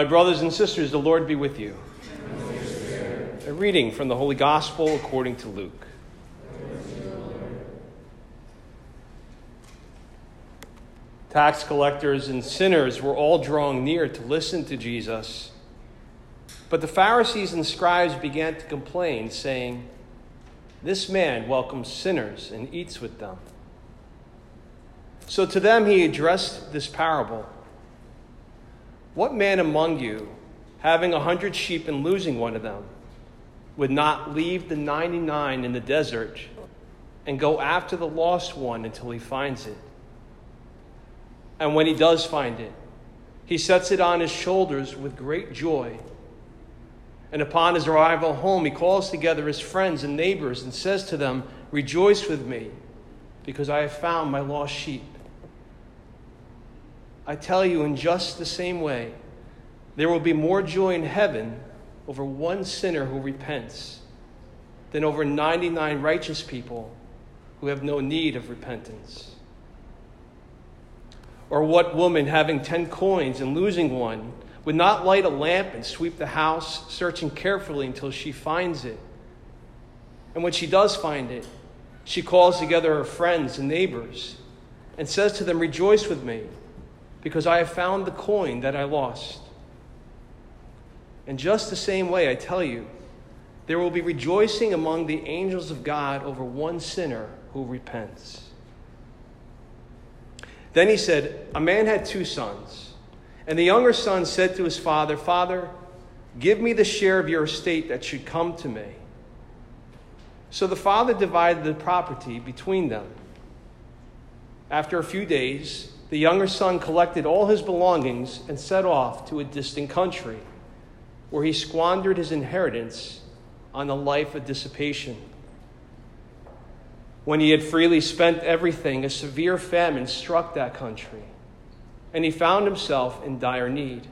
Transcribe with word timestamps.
My 0.00 0.06
brothers 0.06 0.40
and 0.40 0.50
sisters, 0.50 0.92
the 0.92 0.98
Lord 0.98 1.26
be 1.26 1.34
with 1.34 1.60
you. 1.60 1.76
A 3.46 3.52
reading 3.52 3.90
from 3.92 4.08
the 4.08 4.16
Holy 4.16 4.34
Gospel 4.34 4.96
according 4.96 5.36
to 5.36 5.48
Luke. 5.48 5.86
Tax 11.28 11.64
collectors 11.64 12.28
and 12.28 12.42
sinners 12.42 13.02
were 13.02 13.14
all 13.14 13.40
drawing 13.40 13.84
near 13.84 14.08
to 14.08 14.22
listen 14.22 14.64
to 14.64 14.76
Jesus. 14.78 15.50
But 16.70 16.80
the 16.80 16.88
Pharisees 16.88 17.52
and 17.52 17.66
scribes 17.66 18.14
began 18.14 18.54
to 18.54 18.64
complain, 18.64 19.28
saying, 19.28 19.86
This 20.82 21.10
man 21.10 21.46
welcomes 21.46 21.92
sinners 21.92 22.50
and 22.50 22.74
eats 22.74 23.02
with 23.02 23.18
them. 23.18 23.36
So 25.26 25.44
to 25.44 25.60
them 25.60 25.84
he 25.84 26.06
addressed 26.06 26.72
this 26.72 26.86
parable 26.86 27.46
What 29.14 29.34
man 29.34 29.58
among 29.58 29.98
you, 29.98 30.28
having 30.80 31.12
a 31.12 31.20
hundred 31.20 31.56
sheep 31.56 31.88
and 31.88 32.04
losing 32.04 32.38
one 32.38 32.56
of 32.56 32.62
them, 32.62 32.84
would 33.76 33.90
not 33.90 34.34
leave 34.34 34.68
the 34.68 34.76
99 34.76 35.64
in 35.64 35.72
the 35.72 35.80
desert 35.80 36.38
and 37.26 37.38
go 37.38 37.60
after 37.60 37.96
the 37.96 38.06
lost 38.06 38.56
one 38.56 38.84
until 38.84 39.10
he 39.10 39.18
finds 39.18 39.66
it? 39.66 39.76
And 41.58 41.74
when 41.74 41.86
he 41.86 41.94
does 41.94 42.24
find 42.24 42.58
it, 42.60 42.72
he 43.44 43.58
sets 43.58 43.90
it 43.90 44.00
on 44.00 44.20
his 44.20 44.30
shoulders 44.30 44.96
with 44.96 45.16
great 45.16 45.52
joy. 45.52 45.98
And 47.32 47.42
upon 47.42 47.74
his 47.74 47.86
arrival 47.86 48.34
home, 48.34 48.64
he 48.64 48.70
calls 48.70 49.10
together 49.10 49.46
his 49.46 49.60
friends 49.60 50.04
and 50.04 50.16
neighbors 50.16 50.62
and 50.62 50.72
says 50.72 51.04
to 51.06 51.16
them, 51.16 51.44
Rejoice 51.70 52.28
with 52.28 52.46
me, 52.46 52.70
because 53.44 53.68
I 53.68 53.80
have 53.80 53.92
found 53.92 54.30
my 54.30 54.40
lost 54.40 54.72
sheep. 54.72 55.02
I 57.30 57.36
tell 57.36 57.64
you, 57.64 57.84
in 57.84 57.94
just 57.94 58.38
the 58.38 58.44
same 58.44 58.80
way, 58.80 59.12
there 59.94 60.08
will 60.08 60.18
be 60.18 60.32
more 60.32 60.62
joy 60.62 60.96
in 60.96 61.04
heaven 61.04 61.60
over 62.08 62.24
one 62.24 62.64
sinner 62.64 63.04
who 63.04 63.20
repents 63.20 64.00
than 64.90 65.04
over 65.04 65.24
99 65.24 66.02
righteous 66.02 66.42
people 66.42 66.92
who 67.60 67.68
have 67.68 67.84
no 67.84 68.00
need 68.00 68.34
of 68.34 68.50
repentance. 68.50 69.36
Or 71.50 71.62
what 71.62 71.94
woman, 71.94 72.26
having 72.26 72.62
10 72.62 72.88
coins 72.88 73.40
and 73.40 73.54
losing 73.54 73.96
one, 73.96 74.32
would 74.64 74.74
not 74.74 75.06
light 75.06 75.24
a 75.24 75.28
lamp 75.28 75.72
and 75.72 75.86
sweep 75.86 76.18
the 76.18 76.26
house, 76.26 76.92
searching 76.92 77.30
carefully 77.30 77.86
until 77.86 78.10
she 78.10 78.32
finds 78.32 78.84
it? 78.84 78.98
And 80.34 80.42
when 80.42 80.52
she 80.52 80.66
does 80.66 80.96
find 80.96 81.30
it, 81.30 81.46
she 82.02 82.22
calls 82.22 82.58
together 82.58 82.92
her 82.96 83.04
friends 83.04 83.56
and 83.56 83.68
neighbors 83.68 84.36
and 84.98 85.08
says 85.08 85.34
to 85.34 85.44
them, 85.44 85.60
Rejoice 85.60 86.08
with 86.08 86.24
me, 86.24 86.42
because 87.22 87.46
I 87.46 87.58
have 87.58 87.70
found 87.70 88.06
the 88.06 88.12
coin 88.12 88.60
that 88.60 88.74
I 88.74 88.84
lost. 88.84 89.40
And 91.26 91.38
just 91.38 91.70
the 91.70 91.76
same 91.76 92.08
way, 92.08 92.30
I 92.30 92.34
tell 92.34 92.62
you, 92.62 92.86
there 93.66 93.78
will 93.78 93.90
be 93.90 94.00
rejoicing 94.00 94.74
among 94.74 95.06
the 95.06 95.24
angels 95.26 95.70
of 95.70 95.84
God 95.84 96.24
over 96.24 96.42
one 96.42 96.80
sinner 96.80 97.28
who 97.52 97.64
repents. 97.64 98.48
Then 100.72 100.88
he 100.88 100.96
said, 100.96 101.46
A 101.54 101.60
man 101.60 101.86
had 101.86 102.04
two 102.04 102.24
sons. 102.24 102.94
And 103.46 103.58
the 103.58 103.64
younger 103.64 103.92
son 103.92 104.26
said 104.26 104.56
to 104.56 104.64
his 104.64 104.78
father, 104.78 105.16
Father, 105.16 105.70
give 106.38 106.60
me 106.60 106.72
the 106.72 106.84
share 106.84 107.18
of 107.18 107.28
your 107.28 107.44
estate 107.44 107.88
that 107.88 108.04
should 108.04 108.24
come 108.24 108.56
to 108.56 108.68
me. 108.68 108.86
So 110.50 110.66
the 110.66 110.76
father 110.76 111.14
divided 111.14 111.64
the 111.64 111.74
property 111.74 112.38
between 112.38 112.88
them. 112.88 113.06
After 114.70 114.98
a 114.98 115.04
few 115.04 115.24
days, 115.24 115.92
the 116.10 116.18
younger 116.18 116.48
son 116.48 116.80
collected 116.80 117.24
all 117.24 117.46
his 117.46 117.62
belongings 117.62 118.40
and 118.48 118.58
set 118.58 118.84
off 118.84 119.28
to 119.30 119.40
a 119.40 119.44
distant 119.44 119.88
country, 119.88 120.38
where 121.30 121.44
he 121.44 121.52
squandered 121.52 122.18
his 122.18 122.32
inheritance 122.32 123.20
on 123.72 123.88
a 123.88 123.94
life 123.94 124.34
of 124.34 124.44
dissipation. 124.44 125.16
When 127.24 127.38
he 127.38 127.50
had 127.50 127.62
freely 127.62 128.00
spent 128.00 128.42
everything, 128.42 129.04
a 129.04 129.10
severe 129.10 129.56
famine 129.56 130.08
struck 130.08 130.54
that 130.54 130.74
country, 130.74 131.22
and 132.12 132.24
he 132.24 132.32
found 132.32 132.66
himself 132.66 133.24
in 133.24 133.38
dire 133.38 133.68
need. 133.68 134.08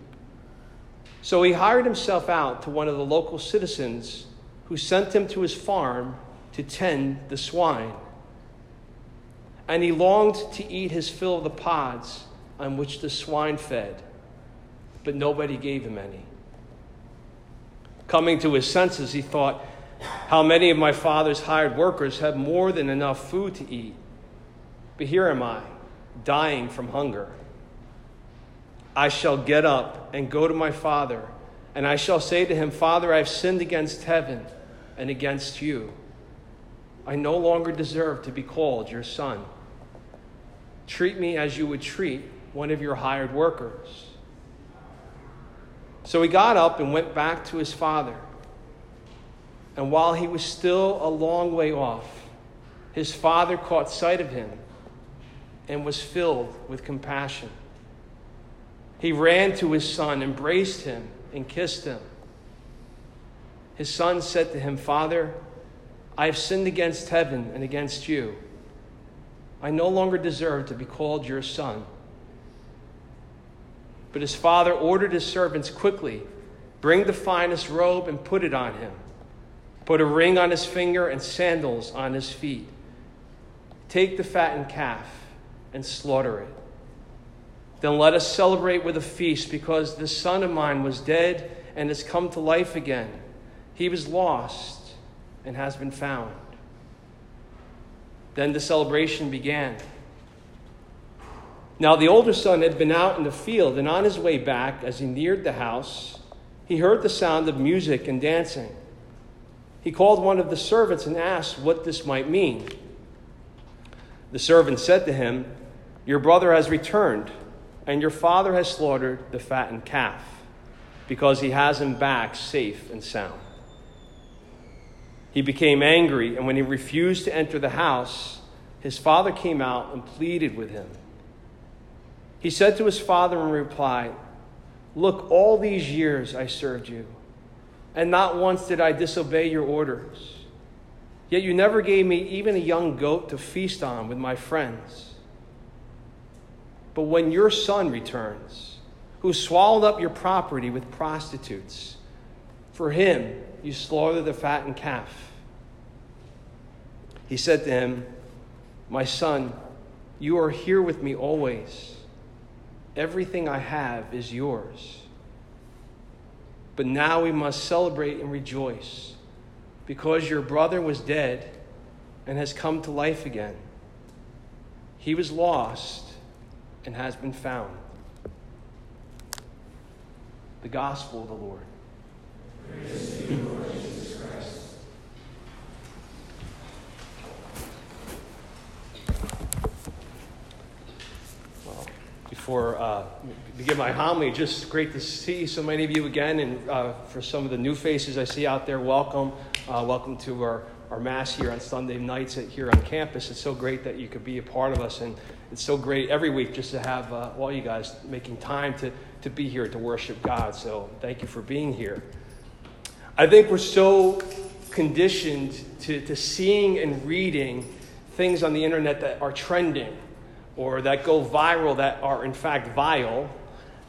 So 1.20 1.42
he 1.42 1.52
hired 1.52 1.84
himself 1.84 2.28
out 2.28 2.62
to 2.62 2.70
one 2.70 2.86
of 2.86 2.96
the 2.96 3.04
local 3.04 3.40
citizens 3.40 4.26
who 4.66 4.76
sent 4.76 5.14
him 5.14 5.26
to 5.28 5.40
his 5.40 5.52
farm 5.52 6.16
to 6.52 6.62
tend 6.62 7.18
the 7.28 7.36
swine. 7.36 7.92
And 9.68 9.82
he 9.82 9.92
longed 9.92 10.36
to 10.54 10.66
eat 10.72 10.90
his 10.90 11.08
fill 11.08 11.38
of 11.38 11.44
the 11.44 11.50
pods 11.50 12.24
on 12.58 12.76
which 12.76 13.00
the 13.00 13.10
swine 13.10 13.58
fed, 13.58 14.02
but 15.04 15.14
nobody 15.14 15.56
gave 15.56 15.84
him 15.84 15.98
any. 15.98 16.22
Coming 18.08 18.38
to 18.40 18.54
his 18.54 18.68
senses, 18.68 19.12
he 19.12 19.20
thought, 19.20 19.62
how 20.00 20.42
many 20.42 20.70
of 20.70 20.78
my 20.78 20.92
father's 20.92 21.40
hired 21.40 21.76
workers 21.76 22.20
have 22.20 22.36
more 22.36 22.72
than 22.72 22.88
enough 22.88 23.30
food 23.30 23.54
to 23.56 23.70
eat? 23.70 23.94
But 24.96 25.08
here 25.08 25.28
am 25.28 25.42
I, 25.42 25.60
dying 26.24 26.68
from 26.68 26.88
hunger. 26.88 27.30
I 28.96 29.08
shall 29.08 29.36
get 29.36 29.64
up 29.64 30.14
and 30.14 30.30
go 30.30 30.48
to 30.48 30.54
my 30.54 30.70
father, 30.70 31.28
and 31.74 31.86
I 31.86 31.96
shall 31.96 32.20
say 32.20 32.44
to 32.44 32.54
him, 32.54 32.70
Father, 32.70 33.12
I 33.12 33.18
have 33.18 33.28
sinned 33.28 33.60
against 33.60 34.04
heaven 34.04 34.46
and 34.96 35.10
against 35.10 35.60
you. 35.62 35.92
I 37.06 37.14
no 37.14 37.36
longer 37.36 37.70
deserve 37.70 38.22
to 38.22 38.32
be 38.32 38.42
called 38.42 38.90
your 38.90 39.02
son. 39.02 39.44
Treat 40.88 41.20
me 41.20 41.36
as 41.36 41.56
you 41.56 41.66
would 41.66 41.82
treat 41.82 42.22
one 42.54 42.70
of 42.70 42.82
your 42.82 42.96
hired 42.96 43.32
workers. 43.32 44.06
So 46.02 46.22
he 46.22 46.28
got 46.28 46.56
up 46.56 46.80
and 46.80 46.92
went 46.92 47.14
back 47.14 47.44
to 47.46 47.58
his 47.58 47.72
father. 47.72 48.16
And 49.76 49.92
while 49.92 50.14
he 50.14 50.26
was 50.26 50.42
still 50.42 50.98
a 51.00 51.08
long 51.08 51.54
way 51.54 51.72
off, 51.72 52.26
his 52.92 53.14
father 53.14 53.58
caught 53.58 53.90
sight 53.90 54.20
of 54.20 54.30
him 54.30 54.50
and 55.68 55.84
was 55.84 56.02
filled 56.02 56.52
with 56.68 56.82
compassion. 56.82 57.50
He 58.98 59.12
ran 59.12 59.54
to 59.58 59.72
his 59.72 59.88
son, 59.88 60.22
embraced 60.22 60.82
him, 60.82 61.06
and 61.34 61.46
kissed 61.46 61.84
him. 61.84 62.00
His 63.74 63.92
son 63.92 64.22
said 64.22 64.52
to 64.52 64.58
him, 64.58 64.78
Father, 64.78 65.34
I 66.16 66.26
have 66.26 66.38
sinned 66.38 66.66
against 66.66 67.10
heaven 67.10 67.52
and 67.54 67.62
against 67.62 68.08
you. 68.08 68.34
I 69.62 69.70
no 69.70 69.88
longer 69.88 70.18
deserve 70.18 70.66
to 70.68 70.74
be 70.74 70.84
called 70.84 71.26
your 71.26 71.42
son. 71.42 71.84
But 74.12 74.22
his 74.22 74.34
father 74.34 74.72
ordered 74.72 75.12
his 75.12 75.26
servants 75.26 75.70
quickly 75.70 76.22
bring 76.80 77.04
the 77.04 77.12
finest 77.12 77.68
robe 77.68 78.06
and 78.06 78.22
put 78.22 78.44
it 78.44 78.54
on 78.54 78.74
him 78.74 78.92
Put 79.88 80.02
a 80.02 80.04
ring 80.04 80.36
on 80.36 80.50
his 80.50 80.66
finger 80.66 81.08
and 81.08 81.22
sandals 81.22 81.92
on 81.92 82.12
his 82.12 82.30
feet. 82.30 82.68
Take 83.88 84.18
the 84.18 84.22
fattened 84.22 84.68
calf 84.68 85.06
and 85.72 85.82
slaughter 85.82 86.40
it. 86.40 86.54
Then 87.80 87.96
let 87.96 88.12
us 88.12 88.30
celebrate 88.30 88.84
with 88.84 88.98
a 88.98 89.00
feast 89.00 89.50
because 89.50 89.96
this 89.96 90.14
son 90.14 90.42
of 90.42 90.50
mine 90.50 90.82
was 90.82 91.00
dead 91.00 91.56
and 91.74 91.88
has 91.88 92.02
come 92.02 92.28
to 92.32 92.38
life 92.38 92.76
again. 92.76 93.10
He 93.72 93.88
was 93.88 94.06
lost 94.06 94.90
and 95.42 95.56
has 95.56 95.74
been 95.74 95.90
found. 95.90 96.34
Then 98.38 98.52
the 98.52 98.60
celebration 98.60 99.30
began. 99.30 99.78
Now 101.80 101.96
the 101.96 102.06
older 102.06 102.32
son 102.32 102.62
had 102.62 102.78
been 102.78 102.92
out 102.92 103.18
in 103.18 103.24
the 103.24 103.32
field, 103.32 103.76
and 103.76 103.88
on 103.88 104.04
his 104.04 104.16
way 104.16 104.38
back, 104.38 104.84
as 104.84 105.00
he 105.00 105.06
neared 105.06 105.42
the 105.42 105.54
house, 105.54 106.20
he 106.64 106.76
heard 106.76 107.02
the 107.02 107.08
sound 107.08 107.48
of 107.48 107.58
music 107.58 108.06
and 108.06 108.20
dancing. 108.20 108.76
He 109.80 109.90
called 109.90 110.22
one 110.22 110.38
of 110.38 110.50
the 110.50 110.56
servants 110.56 111.04
and 111.04 111.16
asked 111.16 111.58
what 111.58 111.84
this 111.84 112.06
might 112.06 112.30
mean. 112.30 112.68
The 114.30 114.38
servant 114.38 114.78
said 114.78 115.04
to 115.06 115.12
him, 115.12 115.44
Your 116.06 116.20
brother 116.20 116.52
has 116.52 116.70
returned, 116.70 117.32
and 117.88 118.00
your 118.00 118.12
father 118.12 118.54
has 118.54 118.70
slaughtered 118.70 119.18
the 119.32 119.40
fattened 119.40 119.84
calf, 119.84 120.22
because 121.08 121.40
he 121.40 121.50
has 121.50 121.80
him 121.80 121.96
back 121.96 122.36
safe 122.36 122.88
and 122.92 123.02
sound. 123.02 123.40
He 125.32 125.42
became 125.42 125.82
angry, 125.82 126.36
and 126.36 126.46
when 126.46 126.56
he 126.56 126.62
refused 126.62 127.24
to 127.24 127.34
enter 127.34 127.58
the 127.58 127.70
house, 127.70 128.40
his 128.80 128.98
father 128.98 129.32
came 129.32 129.60
out 129.60 129.92
and 129.92 130.04
pleaded 130.04 130.56
with 130.56 130.70
him. 130.70 130.88
He 132.40 132.50
said 132.50 132.76
to 132.76 132.86
his 132.86 132.98
father 132.98 133.40
in 133.40 133.50
reply, 133.50 134.12
Look, 134.94 135.30
all 135.30 135.58
these 135.58 135.90
years 135.90 136.34
I 136.34 136.46
served 136.46 136.88
you 136.88 137.06
and 137.98 138.12
not 138.12 138.36
once 138.36 138.68
did 138.68 138.80
I 138.80 138.92
disobey 138.92 139.50
your 139.50 139.64
orders. 139.64 140.36
Yet 141.30 141.42
you 141.42 141.52
never 141.52 141.82
gave 141.82 142.06
me 142.06 142.22
even 142.28 142.54
a 142.54 142.58
young 142.58 142.96
goat 142.96 143.28
to 143.30 143.38
feast 143.38 143.82
on 143.82 144.06
with 144.06 144.18
my 144.18 144.36
friends. 144.36 145.14
But 146.94 147.02
when 147.02 147.32
your 147.32 147.50
son 147.50 147.90
returns, 147.90 148.78
who 149.20 149.32
swallowed 149.32 149.84
up 149.84 150.00
your 150.00 150.10
property 150.10 150.70
with 150.70 150.90
prostitutes, 150.92 151.96
for 152.78 152.92
him 152.92 153.34
you 153.64 153.72
slaughter 153.72 154.22
the 154.22 154.32
fattened 154.32 154.76
calf. 154.76 155.32
He 157.28 157.36
said 157.36 157.64
to 157.64 157.70
him, 157.70 158.06
My 158.88 159.02
son, 159.02 159.52
you 160.20 160.38
are 160.38 160.50
here 160.50 160.80
with 160.80 161.02
me 161.02 161.12
always. 161.12 161.96
Everything 162.94 163.48
I 163.48 163.58
have 163.58 164.14
is 164.14 164.32
yours. 164.32 165.02
but 166.76 166.86
now 166.86 167.24
we 167.24 167.32
must 167.32 167.64
celebrate 167.64 168.20
and 168.20 168.30
rejoice 168.30 169.14
because 169.84 170.30
your 170.30 170.40
brother 170.40 170.80
was 170.80 171.00
dead 171.00 171.50
and 172.28 172.38
has 172.38 172.52
come 172.52 172.80
to 172.82 172.92
life 172.92 173.26
again. 173.26 173.56
He 174.98 175.16
was 175.16 175.32
lost 175.32 176.12
and 176.86 176.94
has 176.94 177.16
been 177.16 177.32
found. 177.32 177.76
The 180.62 180.68
Gospel 180.68 181.22
of 181.22 181.28
the 181.28 181.34
Lord. 181.34 181.67
Before 192.48 192.78
uh, 192.78 193.04
begin 193.58 193.76
my 193.76 193.92
homily, 193.92 194.30
just 194.30 194.70
great 194.70 194.90
to 194.90 194.98
see 194.98 195.46
so 195.46 195.62
many 195.62 195.84
of 195.84 195.94
you 195.94 196.06
again, 196.06 196.40
and 196.40 196.70
uh, 196.70 196.94
for 197.04 197.20
some 197.20 197.44
of 197.44 197.50
the 197.50 197.58
new 197.58 197.74
faces 197.74 198.16
I 198.16 198.24
see 198.24 198.46
out 198.46 198.64
there, 198.64 198.80
welcome. 198.80 199.32
Uh, 199.68 199.84
welcome 199.86 200.16
to 200.16 200.42
our, 200.42 200.62
our 200.90 200.98
Mass 200.98 201.34
here 201.34 201.50
on 201.50 201.60
Sunday 201.60 201.98
nights 201.98 202.38
at, 202.38 202.48
here 202.48 202.70
on 202.70 202.80
campus. 202.80 203.30
It's 203.30 203.38
so 203.38 203.52
great 203.52 203.84
that 203.84 203.98
you 203.98 204.08
could 204.08 204.24
be 204.24 204.38
a 204.38 204.42
part 204.42 204.72
of 204.72 204.80
us, 204.80 205.02
and 205.02 205.14
it's 205.52 205.62
so 205.62 205.76
great 205.76 206.08
every 206.08 206.30
week 206.30 206.54
just 206.54 206.70
to 206.70 206.78
have 206.78 207.12
uh, 207.12 207.32
all 207.38 207.52
you 207.52 207.60
guys 207.60 207.96
making 208.04 208.38
time 208.38 208.72
to, 208.78 208.90
to 209.20 209.28
be 209.28 209.46
here 209.46 209.68
to 209.68 209.76
worship 209.76 210.22
God. 210.22 210.54
So 210.54 210.88
thank 211.02 211.20
you 211.20 211.28
for 211.28 211.42
being 211.42 211.74
here. 211.74 212.02
I 213.20 213.26
think 213.26 213.50
we're 213.50 213.58
so 213.58 214.22
conditioned 214.70 215.58
to, 215.80 216.00
to 216.02 216.14
seeing 216.14 216.78
and 216.78 217.04
reading 217.04 217.64
things 218.12 218.44
on 218.44 218.52
the 218.52 218.64
internet 218.64 219.00
that 219.00 219.20
are 219.20 219.32
trending 219.32 219.92
or 220.56 220.80
that 220.82 221.02
go 221.02 221.24
viral 221.24 221.78
that 221.78 222.00
are 222.00 222.24
in 222.24 222.32
fact 222.32 222.76
vile, 222.76 223.28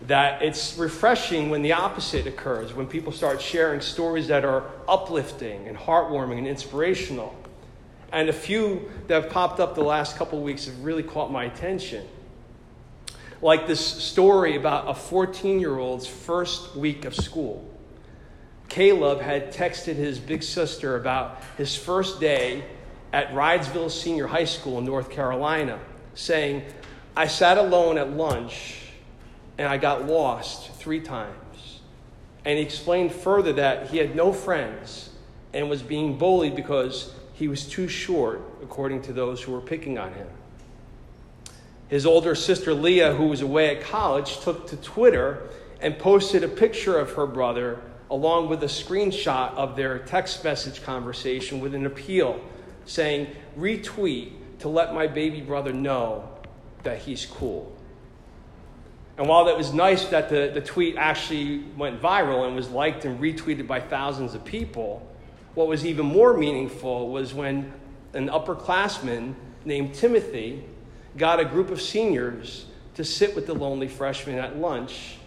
that 0.07 0.41
it's 0.41 0.79
refreshing 0.79 1.51
when 1.51 1.61
the 1.61 1.73
opposite 1.73 2.25
occurs, 2.25 2.73
when 2.73 2.87
people 2.87 3.11
start 3.11 3.39
sharing 3.39 3.81
stories 3.81 4.27
that 4.29 4.43
are 4.43 4.63
uplifting 4.87 5.67
and 5.67 5.77
heartwarming 5.77 6.39
and 6.39 6.47
inspirational. 6.47 7.35
And 8.11 8.29
a 8.29 8.33
few 8.33 8.89
that 9.05 9.21
have 9.21 9.31
popped 9.31 9.59
up 9.59 9.75
the 9.75 9.83
last 9.83 10.17
couple 10.17 10.41
weeks 10.41 10.65
have 10.65 10.83
really 10.83 11.03
caught 11.03 11.31
my 11.31 11.43
attention. 11.43 12.07
Like 13.43 13.67
this 13.67 13.79
story 13.79 14.55
about 14.55 14.89
a 14.89 14.95
14 14.95 15.59
year 15.59 15.77
old's 15.77 16.07
first 16.07 16.75
week 16.75 17.05
of 17.05 17.13
school. 17.13 17.69
Caleb 18.69 19.19
had 19.19 19.51
texted 19.51 19.95
his 19.95 20.19
big 20.19 20.44
sister 20.44 20.95
about 20.95 21.42
his 21.57 21.75
first 21.75 22.19
day 22.19 22.63
at 23.12 23.31
Reidsville 23.33 23.89
Senior 23.89 24.27
High 24.27 24.45
School 24.45 24.77
in 24.77 24.86
North 24.86 25.10
Carolina 25.10 25.80
saying, 26.13 26.63
I 27.16 27.27
sat 27.27 27.57
alone 27.57 27.98
at 27.98 28.12
lunch 28.12 28.75
and 29.57 29.68
I 29.68 29.77
got 29.77 30.06
lost 30.06 30.71
three 30.75 31.01
times. 31.01 31.80
And 32.45 32.57
he 32.57 32.63
explained 32.63 33.12
further 33.12 33.54
that 33.54 33.89
he 33.89 33.98
had 33.98 34.16
no 34.16 34.31
friends 34.31 35.10
and 35.54 35.69
was 35.69 35.81
being 35.81 36.18
bullied 36.18 36.56
because 36.56 37.13
he 37.33 37.48
was 37.48 37.68
too 37.68 37.88
short, 37.88 38.42
according 38.62 39.01
to 39.04 39.13
those 39.13 39.42
who 39.42 39.51
were 39.51 39.62
picking 39.62 39.98
on 39.98 40.13
him. 40.13 40.27
His 41.89 42.06
older 42.06 42.36
sister 42.36 42.74
Leah, 42.74 43.16
who 43.16 43.27
was 43.27 43.42
away 43.42 43.75
at 43.75 43.81
college, 43.81 44.39
took 44.42 44.68
to 44.68 44.77
Twitter 44.77 45.50
and 45.81 45.98
posted 45.98 46.44
a 46.44 46.48
picture 46.48 46.98
of 46.98 47.13
her 47.13 47.25
brother 47.25 47.81
along 48.11 48.50
with 48.50 48.63
a 48.63 48.67
screenshot 48.67 49.53
of 49.56 49.75
their 49.75 50.00
text 50.00 50.44
message 50.44 50.83
conversation 50.83 51.59
with 51.59 51.75
an 51.75 51.85
appeal 51.85 52.39
saying, 52.85 53.27
Retweet 53.57 54.33
to 54.59 54.69
let 54.69 54.94
my 54.94 55.07
baby 55.07 55.41
brother 55.41 55.71
know 55.71 56.29
that 56.83 57.00
he's 57.00 57.25
cool. 57.25 57.75
And 59.17 59.27
while 59.27 59.45
that 59.45 59.57
was 59.57 59.73
nice 59.73 60.06
that 60.06 60.29
the, 60.29 60.50
the 60.53 60.61
tweet 60.61 60.95
actually 60.95 61.59
went 61.75 62.01
viral 62.01 62.47
and 62.47 62.56
was 62.56 62.69
liked 62.69 63.03
and 63.06 63.19
retweeted 63.19 63.67
by 63.67 63.81
thousands 63.81 64.33
of 64.33 64.45
people, 64.45 65.06
what 65.56 65.67
was 65.67 65.85
even 65.85 66.06
more 66.06 66.38
meaningful 66.38 67.09
was 67.09 67.33
when 67.33 67.73
an 68.13 68.29
upperclassman 68.29 69.35
named 69.65 69.94
Timothy 69.94 70.63
got 71.17 71.39
a 71.39 71.45
group 71.45 71.69
of 71.69 71.81
seniors 71.81 72.65
to 72.95 73.03
sit 73.03 73.35
with 73.35 73.45
the 73.45 73.53
lonely 73.53 73.88
freshman 73.88 74.38
at 74.38 74.57
lunch 74.57 75.17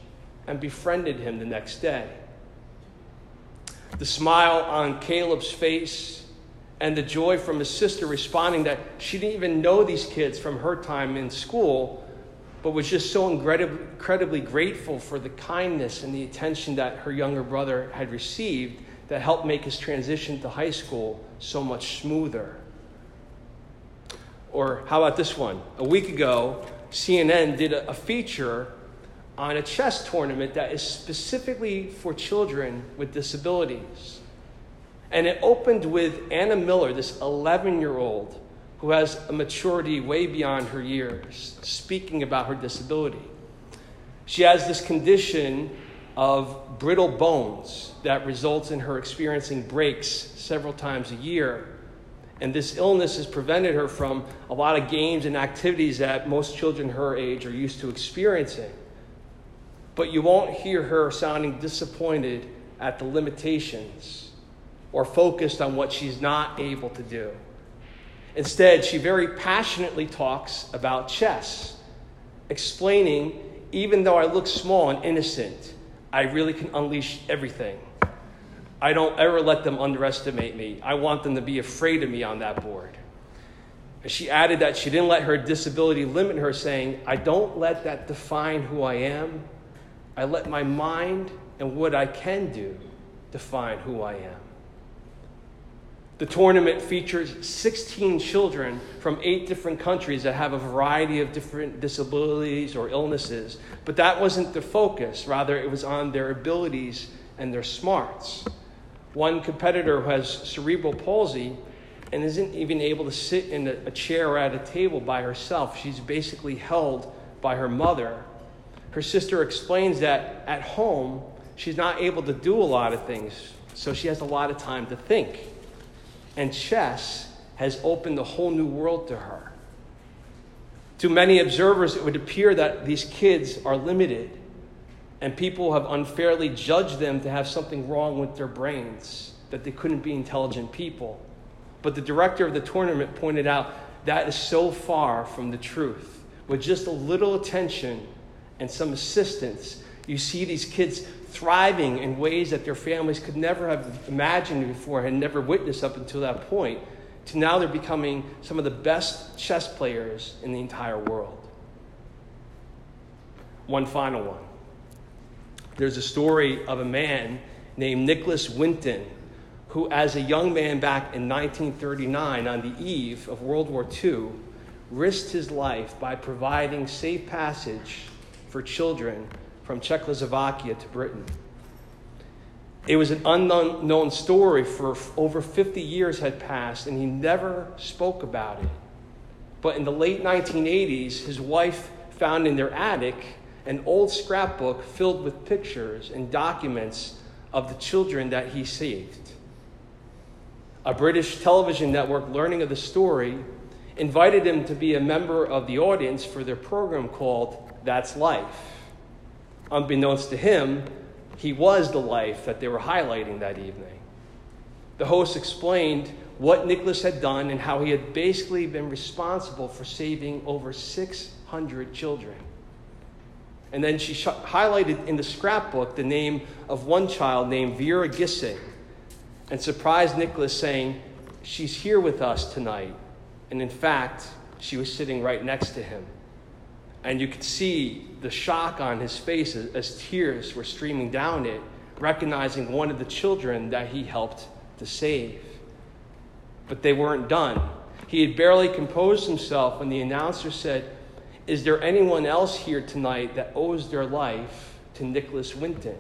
and 0.47 0.59
befriended 0.59 1.21
him 1.21 1.39
the 1.39 1.45
next 1.45 1.79
day. 1.79 2.09
The 3.99 4.07
smile 4.07 4.63
on 4.63 5.01
Caleb's 5.01 5.51
face 5.51 6.27
and 6.81 6.97
the 6.97 7.03
joy 7.03 7.39
from 7.39 7.61
his 7.61 7.71
sister 7.71 8.07
responding 8.07 8.65
that 8.65 8.79
she 8.99 9.19
didn't 9.19 9.37
even 9.37 9.63
know 9.63 9.85
these 9.85 10.07
kids 10.07 10.39
from 10.39 10.59
her 10.59 10.77
time 10.77 11.17
in 11.17 11.31
school, 11.31 12.05
but 12.63 12.71
was 12.71 12.89
just 12.89 13.13
so 13.13 13.29
incredibly 13.31 14.41
grateful 14.41 14.99
for 14.99 15.19
the 15.19 15.29
kindness 15.31 16.03
and 16.03 16.15
the 16.15 16.25
attention 16.25 16.75
that 16.77 16.99
her 16.99 17.13
younger 17.13 17.43
brother 17.43 17.91
had 17.93 18.11
received 18.11 18.83
that 19.09 19.21
helped 19.21 19.47
make 19.47 19.65
his 19.65 19.79
transition 19.79 20.41
to 20.41 20.49
high 20.49 20.71
school 20.71 21.25
so 21.39 21.63
much 21.63 22.01
smoother. 22.01 22.57
Or 24.53 24.85
how 24.87 25.03
about 25.05 25.17
this 25.17 25.37
one? 25.37 25.63
A 25.79 25.85
week 25.85 26.09
ago, 26.09 26.67
CNN 26.91 27.57
did 27.57 27.73
a, 27.73 27.95
feature 27.95 28.73
on 29.39 29.57
a 29.57 29.63
chess 29.63 30.09
tournament 30.11 30.55
that 30.55 30.73
is 30.73 30.83
specifically 30.83 31.89
for 31.89 32.13
children 32.13 32.85
with 32.97 33.13
disabilities. 33.13 34.21
And 35.11 35.27
it 35.27 35.39
opened 35.43 35.85
with 35.85 36.21
Anna 36.31 36.57
Miller, 36.57 36.93
this 36.93 37.21
11 37.21 37.81
year 37.81 37.97
old 37.97 38.39
who 38.79 38.91
has 38.91 39.19
a 39.29 39.33
maturity 39.33 40.01
way 40.01 40.27
beyond 40.27 40.67
her 40.69 40.83
years, 40.83 41.57
speaking 41.63 42.25
about 42.25 42.47
her 42.49 42.55
disability. 42.55 43.23
She 44.27 44.43
has 44.43 44.67
this 44.67 44.85
condition 44.85 45.71
of 46.17 46.79
brittle 46.81 47.09
bones 47.09 47.93
that 48.03 48.27
results 48.27 48.73
in 48.73 48.81
her 48.81 48.99
experiencing 48.99 49.63
breaks 49.63 50.09
several 50.09 50.73
times 50.73 51.13
a 51.13 51.15
year. 51.15 51.69
And 52.41 52.53
this 52.53 52.77
illness 52.77 53.19
has 53.19 53.27
prevented 53.27 53.77
her 53.77 53.87
from 53.87 54.25
a 54.51 54.55
lot 54.55 54.77
of 54.77 54.91
games 54.91 55.27
and 55.27 55.37
activities 55.37 55.99
that 55.99 56.29
most 56.29 56.57
children 56.57 56.89
her 56.89 57.17
age 57.17 57.47
are 57.47 57.51
used 57.51 57.79
to 57.81 57.89
experiencing. 57.89 58.71
But 59.95 60.13
you 60.13 60.23
won't 60.23 60.51
hear 60.51 60.83
her 60.83 61.11
sounding 61.11 61.59
disappointed 61.59 62.49
at 62.81 62.99
the 62.99 63.05
limitations 63.05 64.31
or 64.93 65.05
focused 65.05 65.61
on 65.61 65.77
what 65.77 65.93
she's 65.93 66.21
not 66.21 66.59
able 66.59 66.91
to 66.91 67.03
do. 67.03 67.31
Instead, 68.35 68.85
she 68.85 68.99
very 68.99 69.29
passionately 69.29 70.07
talks 70.07 70.69
about 70.73 71.09
chess, 71.09 71.77
explaining 72.49 73.39
even 73.73 74.05
though 74.05 74.17
I 74.17 74.27
look 74.27 74.47
small 74.47 74.91
and 74.91 75.05
innocent, 75.05 75.75
I 76.13 76.23
really 76.23 76.53
can 76.53 76.75
unleash 76.75 77.21
everything. 77.29 77.79
I 78.81 78.93
don't 78.93 79.19
ever 79.19 79.41
let 79.41 79.65
them 79.65 79.79
underestimate 79.79 80.57
me. 80.57 80.81
I 80.83 80.95
want 80.95 81.23
them 81.23 81.37
to 81.37 81.41
be 81.41 81.59
afraid 81.59 82.03
of 82.03 82.11
me 82.11 82.23
on 82.23 82.41
that 82.41 82.63
board. 82.63 82.97
She 84.07 84.29
added 84.29 84.61
that 84.61 84.77
she 84.77 84.91
didn't 84.91 85.09
let 85.09 85.23
her 85.23 85.37
disability 85.37 86.05
limit 86.05 86.37
her, 86.37 86.53
saying, 86.53 87.01
I 87.07 87.17
don't 87.17 87.59
let 87.59 87.85
that 87.85 88.09
define 88.09 88.63
who 88.63 88.83
I 88.83 88.95
am. 88.95 89.45
I 90.17 90.25
let 90.25 90.49
my 90.49 90.63
mind 90.63 91.31
and 91.59 91.77
what 91.77 91.95
I 91.95 92.07
can 92.07 92.53
do 92.53 92.79
define 93.31 93.79
who 93.79 94.03
I 94.03 94.15
am. 94.15 94.41
The 96.19 96.27
tournament 96.27 96.81
features 96.81 97.45
16 97.45 98.21
children 98.21 98.81
from 99.01 99.19
eight 99.25 99.49
different 99.49 99.81
countries 99.81 100.23
that 100.23 100.35
have 100.35 100.53
a 100.53 100.59
variety 100.59 101.21
of 101.21 101.33
different 101.33 101.81
disabilities 101.81 102.77
or 102.77 102.89
illnesses. 102.89 103.59
But 103.85 103.97
that 103.97 104.21
wasn't 104.21 104.55
the 104.55 104.63
focus. 104.63 105.27
Rather, 105.27 105.57
it 105.59 105.69
was 105.69 105.83
on 105.83 106.13
their 106.13 106.31
abilities 106.31 107.09
and 107.39 107.53
their 107.53 107.65
smarts. 107.65 108.45
One 109.15 109.41
competitor 109.41 110.01
who 110.01 110.11
has 110.11 110.31
cerebral 110.31 110.93
palsy 110.93 111.57
and 112.13 112.23
isn't 112.23 112.55
even 112.55 112.81
able 112.81 113.05
to 113.07 113.11
sit 113.11 113.49
in 113.49 113.67
a 113.67 113.91
chair 113.91 114.29
or 114.29 114.39
at 114.39 114.55
a 114.55 114.59
table 114.61 115.01
by 115.01 115.23
herself. 115.23 115.77
She's 115.77 115.99
basically 115.99 116.55
held 116.55 117.13
by 117.41 117.57
her 117.57 117.69
mother. 117.69 118.23
Her 118.93 119.03
sister 119.03 119.43
explains 119.43 120.01
that 120.01 120.45
at 120.47 120.63
home, 120.63 121.23
she's 121.57 121.77
not 121.77 122.01
able 122.01 122.23
to 122.23 122.33
do 122.33 122.57
a 122.57 122.65
lot 122.65 122.93
of 122.93 123.05
things, 123.07 123.33
so 123.75 123.93
she 123.93 124.09
has 124.09 124.21
a 124.21 124.25
lot 124.25 124.51
of 124.51 124.59
time 124.59 124.87
to 124.87 124.97
think 124.97 125.49
and 126.37 126.53
chess 126.53 127.29
has 127.57 127.81
opened 127.85 128.19
a 128.19 128.25
whole 128.25 128.51
new 128.51 128.67
world 128.67 129.09
to 129.09 129.17
her. 129.17 129.53
To 130.99 131.09
many 131.09 131.41
observers, 131.41 131.97
it 131.97 132.05
would 132.05 132.17
appear 132.17 132.55
that 132.55 132.87
these 132.87 133.05
kids 133.05 133.59
are 133.65 133.77
limited, 133.77 134.31
and 135.21 135.37
people 135.37 135.73
have 135.73 135.87
unfairly 135.87 136.49
judged 136.49 136.99
them 136.99 137.21
to 137.21 137.31
have 137.31 137.47
something 137.49 137.89
wrong 137.89 138.19
with 138.19 138.37
their 138.37 138.47
brains, 138.47 139.35
that 139.51 139.65
they 139.65 139.71
couldn't 139.71 140.01
be 140.01 140.13
intelligent 140.13 140.73
people. 140.73 141.21
But 141.83 141.95
the 141.95 142.01
director 142.01 142.47
of 142.47 142.55
the 142.55 142.61
tournament 142.61 143.15
pointed 143.17 143.47
out 143.47 143.73
that 144.05 144.29
is 144.29 144.35
so 144.35 144.71
far 144.71 145.25
from 145.25 145.51
the 145.51 145.57
truth. 145.57 146.21
With 146.49 146.63
just 146.63 146.87
a 146.87 146.93
little 146.93 147.35
attention 147.35 148.07
and 148.59 148.71
some 148.71 148.93
assistance, 148.93 149.83
you 150.07 150.19
see 150.19 150.45
these 150.45 150.65
kids 150.65 151.01
thriving 151.29 151.99
in 151.99 152.19
ways 152.19 152.51
that 152.51 152.65
their 152.65 152.75
families 152.75 153.19
could 153.19 153.37
never 153.37 153.69
have 153.69 153.99
imagined 154.09 154.69
before, 154.69 155.03
had 155.03 155.15
never 155.15 155.41
witnessed 155.41 155.83
up 155.83 155.97
until 155.97 156.21
that 156.21 156.49
point, 156.49 156.79
to 157.27 157.39
now 157.39 157.59
they're 157.59 157.69
becoming 157.69 158.25
some 158.43 158.59
of 158.59 158.65
the 158.65 158.71
best 158.71 159.39
chess 159.39 159.73
players 159.77 160.37
in 160.43 160.53
the 160.53 160.61
entire 160.61 160.99
world. 160.99 161.39
One 163.67 163.87
final 163.87 164.25
one. 164.25 164.43
There's 165.77 165.97
a 165.97 166.03
story 166.03 166.67
of 166.67 166.81
a 166.81 166.85
man 166.85 167.41
named 167.77 168.07
Nicholas 168.07 168.51
Winton, 168.51 169.07
who, 169.69 169.91
as 169.91 170.17
a 170.17 170.21
young 170.21 170.53
man 170.53 170.81
back 170.81 171.15
in 171.15 171.29
1939, 171.29 172.47
on 172.47 172.61
the 172.61 172.85
eve 172.85 173.29
of 173.29 173.41
World 173.41 173.71
War 173.71 173.87
II, 174.05 174.27
risked 174.91 175.33
his 175.33 175.51
life 175.51 175.99
by 175.99 176.15
providing 176.15 176.87
safe 176.87 177.27
passage 177.27 178.01
for 178.53 178.61
children 178.61 179.27
from 179.63 179.81
Czechoslovakia 179.81 180.75
to 180.75 180.89
Britain. 180.89 181.25
It 182.87 182.97
was 182.97 183.11
an 183.11 183.23
unknown 183.25 184.11
story 184.11 184.63
for 184.63 184.95
over 185.17 185.41
50 185.41 185.81
years 185.81 186.19
had 186.19 186.39
passed, 186.39 186.87
and 186.87 186.99
he 186.99 187.07
never 187.07 187.73
spoke 187.79 188.23
about 188.23 188.63
it. 188.63 188.69
But 189.63 189.77
in 189.77 189.85
the 189.85 189.93
late 189.93 190.23
1980s, 190.23 191.25
his 191.25 191.41
wife 191.41 191.91
found 192.11 192.47
in 192.47 192.57
their 192.57 192.71
attic 192.73 193.17
an 193.65 193.83
old 193.87 194.11
scrapbook 194.11 194.85
filled 194.85 195.25
with 195.25 195.47
pictures 195.47 196.11
and 196.11 196.31
documents 196.31 197.21
of 197.55 197.69
the 197.69 197.75
children 197.81 198.29
that 198.31 198.49
he 198.49 198.67
saved. 198.67 199.31
A 200.85 200.93
British 200.93 201.41
television 201.41 201.91
network, 201.91 202.29
learning 202.29 202.61
of 202.61 202.69
the 202.69 202.77
story, 202.77 203.39
invited 203.97 204.47
him 204.47 204.65
to 204.65 204.75
be 204.75 204.95
a 204.95 205.01
member 205.01 205.45
of 205.45 205.67
the 205.67 205.79
audience 205.79 206.25
for 206.25 206.45
their 206.45 206.57
program 206.57 207.09
called 207.09 207.73
That's 207.85 208.17
Life. 208.17 208.73
Unbeknownst 209.71 210.31
to 210.31 210.37
him, 210.37 210.85
he 211.37 211.53
was 211.53 211.91
the 211.91 211.99
life 211.99 212.45
that 212.45 212.61
they 212.61 212.69
were 212.69 212.79
highlighting 212.79 213.41
that 213.41 213.59
evening. 213.59 213.99
The 214.99 215.07
host 215.07 215.37
explained 215.37 216.13
what 216.39 216.67
Nicholas 216.67 217.03
had 217.03 217.21
done 217.21 217.51
and 217.51 217.61
how 217.61 217.83
he 217.83 217.91
had 217.91 218.13
basically 218.13 218.67
been 218.67 218.91
responsible 218.91 219.69
for 219.69 219.85
saving 219.85 220.43
over 220.47 220.73
600 220.73 221.93
children. 221.93 222.37
And 223.73 223.83
then 223.83 223.99
she 223.99 224.13
sh- 224.13 224.27
highlighted 224.27 225.07
in 225.07 225.17
the 225.17 225.23
scrapbook 225.23 225.97
the 225.97 226.05
name 226.05 226.43
of 226.69 226.85
one 226.85 227.09
child 227.09 227.49
named 227.49 227.79
Vera 227.79 228.09
Gissing 228.09 228.59
and 229.51 229.61
surprised 229.61 230.17
Nicholas, 230.17 230.59
saying, 230.59 231.01
She's 231.43 231.75
here 231.75 231.99
with 231.99 232.23
us 232.23 232.53
tonight. 232.53 232.95
And 233.53 233.61
in 233.61 233.69
fact, 233.69 234.29
she 234.61 234.79
was 234.79 234.91
sitting 234.91 235.23
right 235.23 235.45
next 235.45 235.73
to 235.73 235.83
him. 235.83 236.07
And 237.05 237.21
you 237.21 237.29
could 237.29 237.45
see 237.45 238.09
the 238.23 238.31
shock 238.31 238.81
on 238.81 238.99
his 238.99 239.19
face 239.19 239.55
as, 239.55 239.99
tears 239.99 240.57
were 240.57 240.65
streaming 240.65 241.11
down 241.11 241.45
it, 241.45 241.61
recognizing 241.99 242.73
one 242.73 242.91
of 242.91 242.99
the 242.99 243.05
children 243.05 243.69
that 243.69 243.89
he 243.89 244.05
helped 244.05 244.47
to 244.79 244.87
save. 244.87 245.39
But 246.67 246.81
they 246.81 246.95
weren't 246.95 247.29
done. 247.29 247.61
He 248.07 248.23
had 248.23 248.37
barely 248.37 248.71
composed 248.71 249.29
himself 249.29 249.81
when 249.81 249.91
the 249.91 250.01
announcer 250.01 250.51
said, 250.51 250.91
Is 251.47 251.63
there 251.63 251.83
anyone 251.83 252.25
else 252.25 252.57
here 252.57 252.81
tonight 252.81 253.35
that 253.35 253.53
owes 253.55 253.91
their 253.91 254.07
life 254.07 254.79
to 254.95 255.05
Nicholas 255.05 255.55
Winton? 255.55 255.99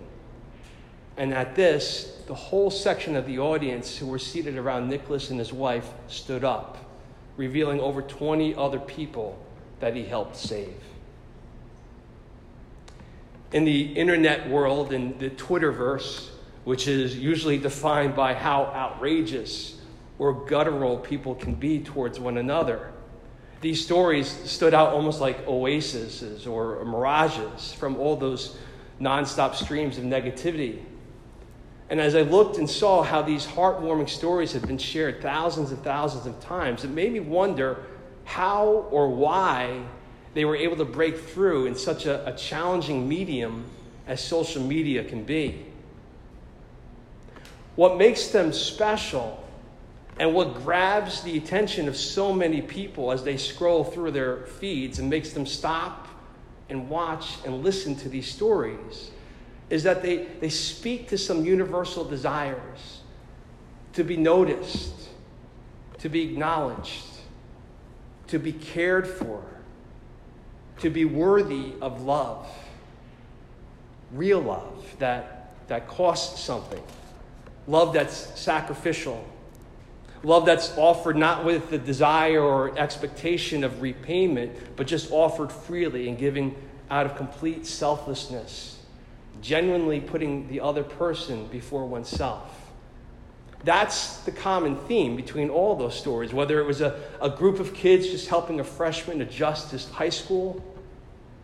And 1.18 1.34
at 1.34 1.54
this, 1.54 2.16
the 2.26 2.34
whole 2.34 2.70
section 2.70 3.14
of 3.14 3.26
the 3.26 3.40
audience 3.40 3.98
who 3.98 4.06
were 4.06 4.18
seated 4.18 4.56
around 4.56 4.88
Nicholas 4.88 5.28
and 5.28 5.38
his 5.38 5.52
wife 5.52 5.90
stood 6.08 6.44
up, 6.44 6.78
revealing 7.36 7.80
over 7.80 8.02
20 8.02 8.54
other 8.54 8.78
people 8.78 9.38
that 9.80 9.96
he 9.96 10.04
helped 10.04 10.36
save 10.36 10.74
in 13.52 13.64
the 13.64 13.82
internet 13.92 14.48
world, 14.48 14.92
in 14.92 15.16
the 15.18 15.30
Twitterverse, 15.30 16.30
which 16.64 16.88
is 16.88 17.18
usually 17.18 17.58
defined 17.58 18.16
by 18.16 18.34
how 18.34 18.64
outrageous 18.64 19.80
or 20.18 20.32
guttural 20.46 20.98
people 20.98 21.34
can 21.34 21.54
be 21.54 21.80
towards 21.80 22.18
one 22.18 22.38
another. 22.38 22.92
These 23.60 23.84
stories 23.84 24.28
stood 24.50 24.74
out 24.74 24.92
almost 24.92 25.20
like 25.20 25.46
oases 25.46 26.46
or 26.46 26.84
mirages 26.84 27.72
from 27.72 27.96
all 27.96 28.16
those 28.16 28.56
nonstop 29.00 29.54
streams 29.54 29.98
of 29.98 30.04
negativity. 30.04 30.82
And 31.92 32.00
as 32.00 32.14
I 32.14 32.22
looked 32.22 32.56
and 32.56 32.70
saw 32.70 33.02
how 33.02 33.20
these 33.20 33.44
heartwarming 33.44 34.08
stories 34.08 34.52
had 34.52 34.66
been 34.66 34.78
shared 34.78 35.20
thousands 35.20 35.72
and 35.72 35.84
thousands 35.84 36.24
of 36.24 36.40
times, 36.40 36.84
it 36.84 36.90
made 36.90 37.12
me 37.12 37.20
wonder 37.20 37.84
how 38.24 38.86
or 38.90 39.10
why 39.10 39.82
they 40.32 40.46
were 40.46 40.56
able 40.56 40.76
to 40.76 40.86
break 40.86 41.18
through 41.18 41.66
in 41.66 41.74
such 41.74 42.06
a, 42.06 42.26
a 42.26 42.34
challenging 42.34 43.06
medium 43.06 43.66
as 44.06 44.24
social 44.24 44.62
media 44.62 45.04
can 45.04 45.22
be. 45.24 45.66
What 47.76 47.98
makes 47.98 48.28
them 48.28 48.54
special 48.54 49.46
and 50.18 50.32
what 50.32 50.64
grabs 50.64 51.20
the 51.20 51.36
attention 51.36 51.88
of 51.88 51.96
so 51.98 52.32
many 52.32 52.62
people 52.62 53.12
as 53.12 53.22
they 53.22 53.36
scroll 53.36 53.84
through 53.84 54.12
their 54.12 54.46
feeds 54.46 54.98
and 54.98 55.10
makes 55.10 55.34
them 55.34 55.44
stop 55.44 56.08
and 56.70 56.88
watch 56.88 57.36
and 57.44 57.62
listen 57.62 57.94
to 57.96 58.08
these 58.08 58.30
stories 58.30 59.10
is 59.72 59.84
that 59.84 60.02
they, 60.02 60.26
they 60.38 60.50
speak 60.50 61.08
to 61.08 61.16
some 61.16 61.46
universal 61.46 62.04
desires 62.04 63.00
to 63.94 64.04
be 64.04 64.18
noticed, 64.18 64.92
to 65.96 66.10
be 66.10 66.30
acknowledged, 66.30 67.06
to 68.26 68.38
be 68.38 68.52
cared 68.52 69.06
for, 69.06 69.42
to 70.80 70.90
be 70.90 71.06
worthy 71.06 71.72
of 71.80 72.02
love, 72.02 72.46
real 74.12 74.42
love 74.42 74.94
that, 74.98 75.54
that 75.68 75.88
costs 75.88 76.44
something, 76.44 76.82
love 77.66 77.94
that's 77.94 78.38
sacrificial, 78.38 79.26
love 80.22 80.44
that's 80.44 80.76
offered 80.76 81.16
not 81.16 81.46
with 81.46 81.70
the 81.70 81.78
desire 81.78 82.42
or 82.42 82.78
expectation 82.78 83.64
of 83.64 83.80
repayment, 83.80 84.76
but 84.76 84.86
just 84.86 85.10
offered 85.10 85.50
freely 85.50 86.10
and 86.10 86.18
giving 86.18 86.54
out 86.90 87.06
of 87.06 87.16
complete 87.16 87.66
selflessness, 87.66 88.81
genuinely 89.42 90.00
putting 90.00 90.48
the 90.48 90.60
other 90.60 90.82
person 90.82 91.46
before 91.48 91.86
oneself. 91.86 92.72
That's 93.64 94.18
the 94.18 94.32
common 94.32 94.76
theme 94.76 95.14
between 95.14 95.50
all 95.50 95.76
those 95.76 95.96
stories, 95.98 96.32
whether 96.32 96.58
it 96.58 96.66
was 96.66 96.80
a, 96.80 97.00
a 97.20 97.30
group 97.30 97.60
of 97.60 97.74
kids 97.74 98.08
just 98.08 98.28
helping 98.28 98.60
a 98.60 98.64
freshman 98.64 99.20
adjust 99.20 99.70
to 99.70 99.92
high 99.92 100.08
school, 100.08 100.64